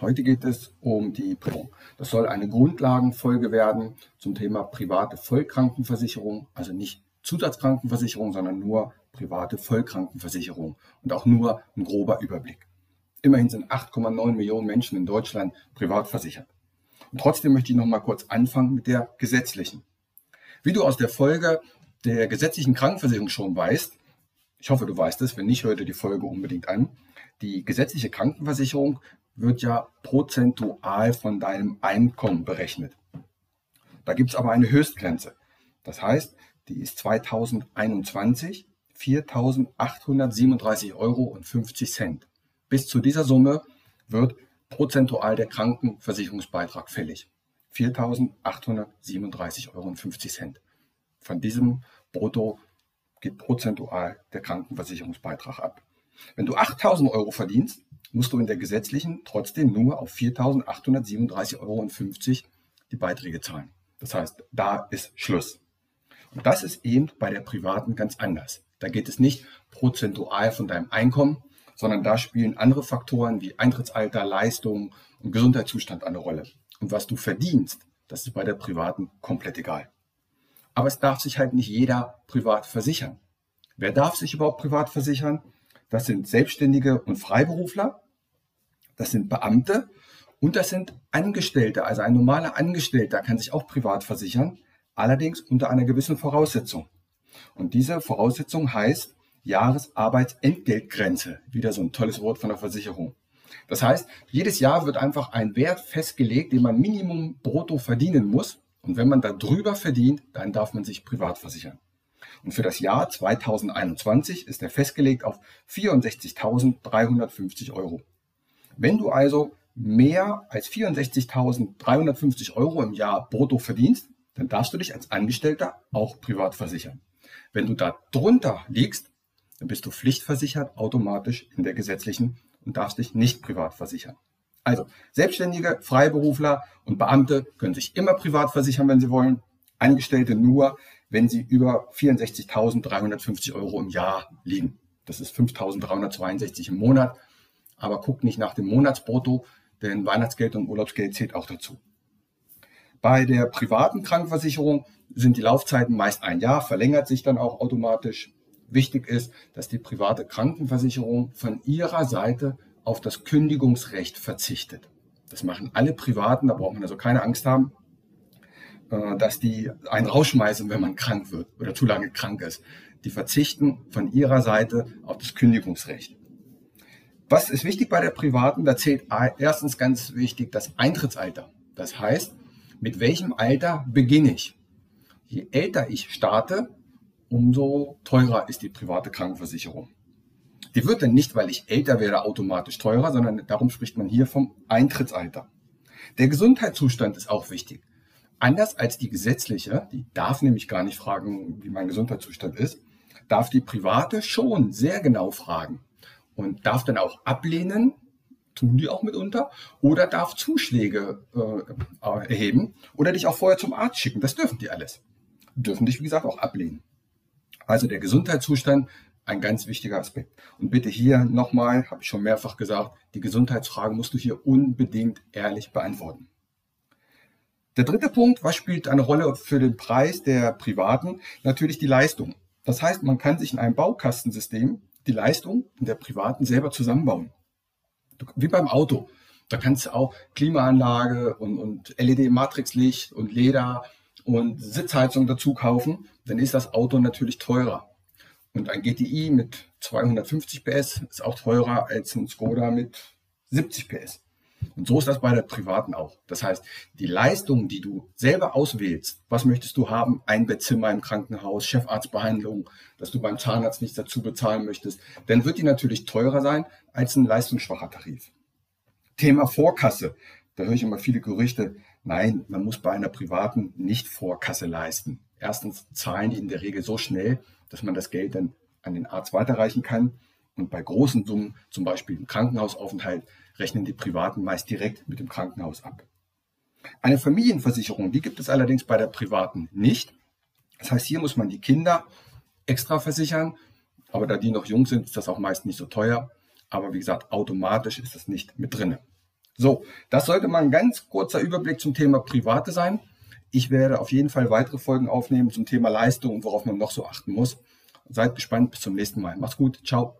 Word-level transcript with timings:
Heute 0.00 0.22
geht 0.22 0.44
es 0.44 0.72
um 0.80 1.12
die 1.12 1.34
Prüfung. 1.34 1.70
Das 1.98 2.08
soll 2.08 2.26
eine 2.26 2.48
Grundlagenfolge 2.48 3.52
werden 3.52 3.96
zum 4.16 4.34
Thema 4.34 4.62
private 4.62 5.18
Vollkrankenversicherung, 5.18 6.46
also 6.54 6.72
nicht 6.72 7.02
Zusatzkrankenversicherung, 7.22 8.32
sondern 8.32 8.58
nur 8.58 8.94
private 9.12 9.58
Vollkrankenversicherung 9.58 10.76
und 11.02 11.12
auch 11.12 11.26
nur 11.26 11.60
ein 11.76 11.84
grober 11.84 12.20
Überblick. 12.22 12.66
Immerhin 13.20 13.50
sind 13.50 13.70
8,9 13.70 14.32
Millionen 14.32 14.66
Menschen 14.66 14.96
in 14.96 15.04
Deutschland 15.04 15.52
privat 15.74 16.08
versichert. 16.08 16.46
Und 17.12 17.20
trotzdem 17.20 17.52
möchte 17.52 17.72
ich 17.72 17.76
noch 17.76 17.84
mal 17.84 18.00
kurz 18.00 18.24
anfangen 18.28 18.72
mit 18.72 18.86
der 18.86 19.10
gesetzlichen. 19.18 19.82
Wie 20.62 20.72
du 20.72 20.82
aus 20.82 20.96
der 20.96 21.10
Folge 21.10 21.60
der 22.06 22.26
gesetzlichen 22.26 22.72
Krankenversicherung 22.72 23.28
schon 23.28 23.54
weißt, 23.54 23.92
ich 24.60 24.70
hoffe, 24.70 24.86
du 24.86 24.96
weißt 24.96 25.20
es, 25.22 25.36
wenn 25.36 25.46
nicht, 25.46 25.64
hör 25.64 25.74
dir 25.74 25.84
die 25.84 25.92
Folge 25.92 26.26
unbedingt 26.26 26.68
an. 26.68 26.90
Die 27.42 27.64
gesetzliche 27.64 28.10
Krankenversicherung 28.10 29.00
wird 29.40 29.62
ja 29.62 29.88
prozentual 30.02 31.14
von 31.14 31.40
deinem 31.40 31.78
Einkommen 31.80 32.44
berechnet. 32.44 32.94
Da 34.04 34.12
gibt 34.14 34.30
es 34.30 34.36
aber 34.36 34.52
eine 34.52 34.70
Höchstgrenze. 34.70 35.34
Das 35.82 36.00
heißt, 36.02 36.36
die 36.68 36.80
ist 36.80 36.98
2021 36.98 38.68
4.837,50 38.98 40.94
Euro. 40.94 41.38
Bis 42.68 42.86
zu 42.86 43.00
dieser 43.00 43.24
Summe 43.24 43.62
wird 44.08 44.36
prozentual 44.68 45.34
der 45.36 45.46
Krankenversicherungsbeitrag 45.46 46.90
fällig. 46.90 47.30
4.837,50 47.74 49.74
Euro. 49.74 49.94
Von 51.20 51.40
diesem 51.40 51.82
Brutto 52.12 52.58
geht 53.20 53.38
prozentual 53.38 54.18
der 54.32 54.42
Krankenversicherungsbeitrag 54.42 55.60
ab. 55.60 55.80
Wenn 56.36 56.46
du 56.46 56.56
8.000 56.56 57.10
Euro 57.10 57.30
verdienst, 57.30 57.84
musst 58.12 58.32
du 58.32 58.38
in 58.38 58.46
der 58.46 58.56
gesetzlichen 58.56 59.22
trotzdem 59.24 59.72
nur 59.72 60.00
auf 60.00 60.12
4.837,50 60.12 61.60
Euro 61.60 61.88
die 62.90 62.96
Beiträge 62.96 63.40
zahlen. 63.40 63.70
Das 63.98 64.14
heißt, 64.14 64.42
da 64.52 64.88
ist 64.90 65.12
Schluss. 65.14 65.60
Und 66.32 66.46
das 66.46 66.62
ist 66.62 66.84
eben 66.84 67.10
bei 67.18 67.30
der 67.30 67.40
privaten 67.40 67.94
ganz 67.94 68.16
anders. 68.18 68.64
Da 68.78 68.88
geht 68.88 69.08
es 69.08 69.18
nicht 69.18 69.44
prozentual 69.70 70.52
von 70.52 70.68
deinem 70.68 70.90
Einkommen, 70.90 71.42
sondern 71.76 72.02
da 72.02 72.18
spielen 72.18 72.56
andere 72.56 72.82
Faktoren 72.82 73.40
wie 73.40 73.58
Eintrittsalter, 73.58 74.24
Leistung 74.24 74.94
und 75.20 75.32
Gesundheitszustand 75.32 76.04
eine 76.04 76.18
Rolle. 76.18 76.44
Und 76.80 76.90
was 76.92 77.06
du 77.06 77.16
verdienst, 77.16 77.86
das 78.08 78.26
ist 78.26 78.32
bei 78.32 78.44
der 78.44 78.54
privaten 78.54 79.10
komplett 79.20 79.58
egal. 79.58 79.90
Aber 80.74 80.88
es 80.88 80.98
darf 80.98 81.20
sich 81.20 81.38
halt 81.38 81.52
nicht 81.52 81.68
jeder 81.68 82.22
privat 82.26 82.66
versichern. 82.66 83.18
Wer 83.76 83.92
darf 83.92 84.16
sich 84.16 84.34
überhaupt 84.34 84.60
privat 84.60 84.90
versichern? 84.90 85.42
Das 85.90 86.06
sind 86.06 86.26
Selbstständige 86.26 87.02
und 87.02 87.16
Freiberufler, 87.16 88.02
das 88.96 89.10
sind 89.10 89.28
Beamte 89.28 89.90
und 90.40 90.56
das 90.56 90.70
sind 90.70 90.94
Angestellte. 91.10 91.84
Also 91.84 92.02
ein 92.02 92.14
normaler 92.14 92.56
Angestellter 92.56 93.20
kann 93.20 93.38
sich 93.38 93.52
auch 93.52 93.66
privat 93.66 94.04
versichern, 94.04 94.58
allerdings 94.94 95.40
unter 95.40 95.68
einer 95.70 95.84
gewissen 95.84 96.16
Voraussetzung. 96.16 96.88
Und 97.54 97.74
diese 97.74 98.00
Voraussetzung 98.00 98.72
heißt 98.72 99.14
Jahresarbeitsentgeltgrenze. 99.42 101.40
Wieder 101.50 101.72
so 101.72 101.82
ein 101.82 101.92
tolles 101.92 102.20
Wort 102.20 102.38
von 102.38 102.50
der 102.50 102.58
Versicherung. 102.58 103.14
Das 103.68 103.82
heißt, 103.82 104.08
jedes 104.30 104.60
Jahr 104.60 104.86
wird 104.86 104.96
einfach 104.96 105.32
ein 105.32 105.56
Wert 105.56 105.80
festgelegt, 105.80 106.52
den 106.52 106.62
man 106.62 106.78
Minimum 106.78 107.38
brutto 107.42 107.78
verdienen 107.78 108.26
muss. 108.26 108.62
Und 108.82 108.96
wenn 108.96 109.08
man 109.08 109.20
da 109.20 109.32
drüber 109.32 109.74
verdient, 109.74 110.22
dann 110.32 110.52
darf 110.52 110.72
man 110.72 110.84
sich 110.84 111.04
privat 111.04 111.38
versichern. 111.38 111.78
Und 112.42 112.52
für 112.52 112.62
das 112.62 112.80
Jahr 112.80 113.08
2021 113.08 114.48
ist 114.48 114.62
er 114.62 114.70
festgelegt 114.70 115.24
auf 115.24 115.38
64.350 115.68 117.72
Euro. 117.72 118.00
Wenn 118.76 118.98
du 118.98 119.10
also 119.10 119.52
mehr 119.74 120.46
als 120.48 120.68
64.350 120.68 122.54
Euro 122.54 122.82
im 122.82 122.92
Jahr 122.92 123.28
brutto 123.28 123.58
verdienst, 123.58 124.08
dann 124.34 124.48
darfst 124.48 124.72
du 124.72 124.78
dich 124.78 124.94
als 124.94 125.10
Angestellter 125.10 125.82
auch 125.92 126.20
privat 126.20 126.54
versichern. 126.54 127.00
Wenn 127.52 127.66
du 127.66 127.74
da 127.74 127.96
drunter 128.12 128.64
liegst, 128.68 129.10
dann 129.58 129.68
bist 129.68 129.86
du 129.86 129.90
pflichtversichert 129.90 130.76
automatisch 130.76 131.48
in 131.56 131.62
der 131.62 131.74
gesetzlichen 131.74 132.36
und 132.64 132.76
darfst 132.76 132.98
dich 132.98 133.14
nicht 133.14 133.42
privat 133.42 133.74
versichern. 133.74 134.16
Also 134.64 134.86
Selbstständige, 135.12 135.78
Freiberufler 135.82 136.62
und 136.84 136.98
Beamte 136.98 137.46
können 137.58 137.74
sich 137.74 137.96
immer 137.96 138.14
privat 138.14 138.52
versichern, 138.52 138.88
wenn 138.88 139.00
sie 139.00 139.10
wollen. 139.10 139.42
Angestellte 139.78 140.34
nur, 140.34 140.76
wenn 141.10 141.28
sie 141.28 141.42
über 141.42 141.90
64.350 141.92 143.52
Euro 143.54 143.80
im 143.80 143.88
Jahr 143.88 144.30
liegen. 144.44 144.78
Das 145.04 145.20
ist 145.20 145.34
5.362 145.36 146.68
im 146.68 146.76
Monat. 146.76 147.18
Aber 147.76 148.00
guckt 148.00 148.24
nicht 148.24 148.38
nach 148.38 148.54
dem 148.54 148.66
Monatsbrutto, 148.66 149.44
denn 149.82 150.06
Weihnachtsgeld 150.06 150.54
und 150.56 150.68
Urlaubsgeld 150.68 151.14
zählt 151.14 151.34
auch 151.34 151.46
dazu. 151.46 151.80
Bei 153.00 153.24
der 153.24 153.46
privaten 153.46 154.02
Krankenversicherung 154.02 154.84
sind 155.14 155.36
die 155.36 155.42
Laufzeiten 155.42 155.96
meist 155.96 156.22
ein 156.22 156.40
Jahr, 156.40 156.60
verlängert 156.60 157.08
sich 157.08 157.22
dann 157.22 157.38
auch 157.38 157.60
automatisch. 157.60 158.32
Wichtig 158.68 159.08
ist, 159.08 159.32
dass 159.54 159.68
die 159.68 159.78
private 159.78 160.24
Krankenversicherung 160.24 161.32
von 161.34 161.60
ihrer 161.64 162.04
Seite 162.04 162.58
auf 162.84 163.00
das 163.00 163.24
Kündigungsrecht 163.24 164.18
verzichtet. 164.18 164.88
Das 165.30 165.42
machen 165.42 165.70
alle 165.72 165.92
Privaten, 165.92 166.48
da 166.48 166.54
braucht 166.54 166.74
man 166.74 166.82
also 166.82 166.96
keine 166.96 167.22
Angst 167.22 167.46
haben. 167.46 167.72
Äh, 168.90 169.16
dass 169.16 169.38
die 169.38 169.70
einen 169.88 170.08
rausschmeißen, 170.08 170.68
wenn 170.68 170.80
man 170.80 170.96
krank 170.96 171.30
wird 171.30 171.48
oder 171.60 171.74
zu 171.74 171.86
lange 171.86 172.10
krank 172.10 172.42
ist. 172.42 172.62
Die 173.04 173.10
verzichten 173.10 173.86
von 173.90 174.12
ihrer 174.12 174.42
Seite 174.42 174.86
auf 175.04 175.18
das 175.18 175.34
Kündigungsrecht. 175.34 176.16
Was 177.28 177.48
ist 177.48 177.64
wichtig 177.64 177.88
bei 177.88 178.00
der 178.00 178.10
privaten? 178.10 178.64
Da 178.64 178.76
zählt 178.76 179.04
erstens 179.38 179.78
ganz 179.78 180.14
wichtig 180.14 180.50
das 180.50 180.76
Eintrittsalter. 180.76 181.52
Das 181.76 182.00
heißt, 182.00 182.34
mit 182.80 182.98
welchem 182.98 183.32
Alter 183.32 183.84
beginne 183.88 184.32
ich? 184.32 184.58
Je 185.26 185.46
älter 185.52 185.88
ich 185.88 186.10
starte, 186.10 186.68
umso 187.28 188.00
teurer 188.02 188.48
ist 188.48 188.62
die 188.62 188.68
private 188.68 189.10
Krankenversicherung. 189.10 189.90
Die 190.74 190.84
wird 190.84 191.02
dann 191.02 191.14
nicht, 191.14 191.36
weil 191.36 191.48
ich 191.48 191.64
älter 191.68 192.00
werde, 192.00 192.24
automatisch 192.24 192.78
teurer, 192.78 193.12
sondern 193.12 193.46
darum 193.46 193.70
spricht 193.70 193.96
man 193.96 194.08
hier 194.08 194.26
vom 194.26 194.56
Eintrittsalter. 194.66 195.48
Der 196.18 196.26
Gesundheitszustand 196.26 197.16
ist 197.16 197.30
auch 197.30 197.50
wichtig. 197.50 197.82
Anders 198.40 198.74
als 198.74 198.96
die 198.96 199.10
gesetzliche, 199.10 199.86
die 199.92 200.06
darf 200.14 200.40
nämlich 200.40 200.66
gar 200.66 200.82
nicht 200.82 200.96
fragen, 200.96 201.62
wie 201.62 201.68
mein 201.68 201.88
Gesundheitszustand 201.88 202.56
ist, 202.56 202.80
darf 203.28 203.50
die 203.50 203.60
private 203.60 204.22
schon 204.22 204.72
sehr 204.72 205.00
genau 205.00 205.30
fragen 205.30 205.80
und 206.36 206.64
darf 206.64 206.84
dann 206.84 206.96
auch 206.96 207.20
ablehnen, 207.26 207.92
tun 208.54 208.78
die 208.78 208.88
auch 208.88 209.02
mitunter, 209.02 209.50
oder 209.82 210.06
darf 210.06 210.34
Zuschläge 210.34 211.22
äh, 211.34 212.28
erheben 212.32 212.74
oder 212.94 213.12
dich 213.12 213.26
auch 213.26 213.36
vorher 213.36 213.58
zum 213.58 213.74
Arzt 213.74 213.98
schicken. 213.98 214.20
Das 214.20 214.34
dürfen 214.34 214.58
die 214.58 214.70
alles. 214.70 215.02
Dürfen 215.54 215.84
dich, 215.84 216.00
wie 216.00 216.04
gesagt, 216.04 216.24
auch 216.24 216.38
ablehnen. 216.38 216.82
Also 217.66 217.86
der 217.86 217.98
Gesundheitszustand, 217.98 218.88
ein 219.26 219.42
ganz 219.42 219.66
wichtiger 219.66 219.98
Aspekt. 219.98 220.32
Und 220.58 220.70
bitte 220.70 220.88
hier 220.88 221.26
nochmal, 221.26 221.90
habe 221.90 222.02
ich 222.02 222.08
schon 222.08 222.22
mehrfach 222.22 222.56
gesagt, 222.56 222.96
die 223.14 223.20
Gesundheitsfragen 223.20 223.98
musst 223.98 224.14
du 224.14 224.18
hier 224.18 224.46
unbedingt 224.46 225.22
ehrlich 225.32 225.72
beantworten. 225.72 226.29
Der 227.80 227.86
dritte 227.86 228.10
Punkt, 228.10 228.44
was 228.44 228.56
spielt 228.56 228.88
eine 228.88 229.00
Rolle 229.00 229.34
für 229.34 229.58
den 229.58 229.78
Preis 229.78 230.22
der 230.22 230.52
Privaten? 230.52 231.22
Natürlich 231.44 231.78
die 231.78 231.86
Leistung. 231.86 232.34
Das 232.62 232.82
heißt, 232.82 233.02
man 233.04 233.16
kann 233.16 233.38
sich 233.38 233.54
in 233.54 233.58
einem 233.58 233.74
Baukastensystem 233.74 234.82
die 235.06 235.12
Leistung 235.12 235.64
der 235.78 235.94
Privaten 235.94 236.44
selber 236.44 236.70
zusammenbauen. 236.70 237.32
Wie 238.36 238.48
beim 238.48 238.68
Auto. 238.68 239.08
Da 239.48 239.56
kannst 239.56 239.86
du 239.86 239.94
auch 239.94 240.14
Klimaanlage 240.34 241.36
und, 241.36 241.58
und 241.58 241.94
LED-Matrixlicht 241.96 243.12
und 243.12 243.32
Leder 243.32 243.82
und 244.24 244.62
Sitzheizung 244.62 245.26
dazu 245.26 245.54
kaufen. 245.54 246.06
Dann 246.26 246.38
ist 246.38 246.52
das 246.52 246.74
Auto 246.74 246.98
natürlich 246.98 247.38
teurer. 247.38 247.88
Und 248.52 248.68
ein 248.68 248.82
GTI 248.82 249.30
mit 249.30 249.70
250 249.80 250.66
PS 250.66 251.00
ist 251.08 251.24
auch 251.24 251.38
teurer 251.38 251.88
als 251.88 252.14
ein 252.14 252.28
Skoda 252.28 252.70
mit 252.70 253.14
70 253.48 253.88
PS. 253.88 254.20
Und 254.76 254.86
so 254.86 254.98
ist 254.98 255.08
das 255.08 255.20
bei 255.20 255.34
der 255.34 255.42
privaten 255.42 255.94
auch. 255.94 256.16
Das 256.26 256.42
heißt, 256.42 256.64
die 256.94 257.06
Leistungen, 257.06 257.68
die 257.68 257.80
du 257.80 258.08
selber 258.14 258.54
auswählst, 258.54 259.22
was 259.28 259.44
möchtest 259.44 259.76
du 259.76 259.90
haben? 259.90 260.22
Ein 260.26 260.46
Bettzimmer 260.46 260.90
im 260.90 261.00
Krankenhaus, 261.00 261.66
Chefarztbehandlung, 261.66 262.68
dass 262.98 263.10
du 263.10 263.20
beim 263.20 263.38
Zahnarzt 263.38 263.82
nichts 263.82 263.96
dazu 263.96 264.22
bezahlen 264.22 264.64
möchtest, 264.64 265.00
dann 265.26 265.44
wird 265.44 265.58
die 265.58 265.62
natürlich 265.62 266.04
teurer 266.04 266.40
sein 266.40 266.66
als 266.92 267.16
ein 267.16 267.24
leistungsschwacher 267.24 267.90
Tarif. 267.90 268.30
Thema 269.16 269.46
Vorkasse. 269.46 270.14
Da 270.56 270.64
höre 270.64 270.72
ich 270.72 270.82
immer 270.82 270.98
viele 270.98 271.20
Gerüchte. 271.20 271.76
Nein, 272.04 272.44
man 272.48 272.64
muss 272.64 272.78
bei 272.78 272.90
einer 272.90 273.08
privaten 273.08 273.72
nicht 273.76 274.08
Vorkasse 274.08 274.66
leisten. 274.66 275.20
Erstens 275.38 275.86
zahlen 275.92 276.30
die 276.30 276.38
in 276.38 276.48
der 276.48 276.62
Regel 276.62 276.82
so 276.82 276.98
schnell, 276.98 277.40
dass 277.70 277.82
man 277.82 277.94
das 277.94 278.10
Geld 278.10 278.34
dann 278.34 278.54
an 278.82 278.94
den 278.94 279.06
Arzt 279.06 279.32
weiterreichen 279.32 279.82
kann. 279.82 280.12
Und 280.56 280.70
bei 280.70 280.82
großen 280.82 281.24
Summen, 281.24 281.56
zum 281.70 281.84
Beispiel 281.84 282.16
im 282.16 282.26
Krankenhausaufenthalt, 282.26 283.24
rechnen 283.60 283.84
die 283.84 283.92
Privaten 283.92 284.42
meist 284.42 284.68
direkt 284.68 285.08
mit 285.08 285.20
dem 285.20 285.28
Krankenhaus 285.28 285.84
ab. 285.84 286.02
Eine 287.02 287.18
Familienversicherung, 287.18 288.10
die 288.10 288.20
gibt 288.20 288.40
es 288.40 288.48
allerdings 288.48 288.84
bei 288.84 288.96
der 288.96 289.06
Privaten 289.06 289.68
nicht. 289.72 290.12
Das 290.78 290.90
heißt, 290.90 291.06
hier 291.06 291.20
muss 291.20 291.36
man 291.36 291.48
die 291.48 291.60
Kinder 291.60 292.04
extra 292.66 292.98
versichern, 292.98 293.56
aber 294.12 294.26
da 294.26 294.36
die 294.36 294.50
noch 294.50 294.66
jung 294.66 294.86
sind, 294.86 295.06
ist 295.06 295.16
das 295.16 295.28
auch 295.28 295.38
meist 295.38 295.66
nicht 295.66 295.76
so 295.76 295.86
teuer. 295.86 296.30
Aber 296.70 296.92
wie 296.92 296.98
gesagt, 296.98 297.32
automatisch 297.32 297.98
ist 297.98 298.14
das 298.14 298.28
nicht 298.28 298.58
mit 298.58 298.76
drin. 298.76 298.98
So, 299.56 299.84
das 300.08 300.26
sollte 300.26 300.48
mal 300.48 300.62
ein 300.62 300.70
ganz 300.70 301.08
kurzer 301.08 301.40
Überblick 301.40 301.80
zum 301.80 301.94
Thema 301.94 302.20
Private 302.20 302.72
sein. 302.72 303.00
Ich 303.50 303.70
werde 303.70 304.00
auf 304.00 304.12
jeden 304.12 304.30
Fall 304.30 304.48
weitere 304.48 304.78
Folgen 304.78 305.08
aufnehmen 305.08 305.50
zum 305.50 305.66
Thema 305.66 305.88
Leistung 305.88 306.36
und 306.36 306.44
worauf 306.44 306.64
man 306.64 306.78
noch 306.78 306.92
so 306.92 307.06
achten 307.06 307.32
muss. 307.32 307.58
Seid 308.08 308.34
gespannt, 308.34 308.70
bis 308.70 308.80
zum 308.80 308.94
nächsten 308.94 309.20
Mal. 309.20 309.36
Macht's 309.36 309.56
gut, 309.56 309.80
ciao. 309.84 310.19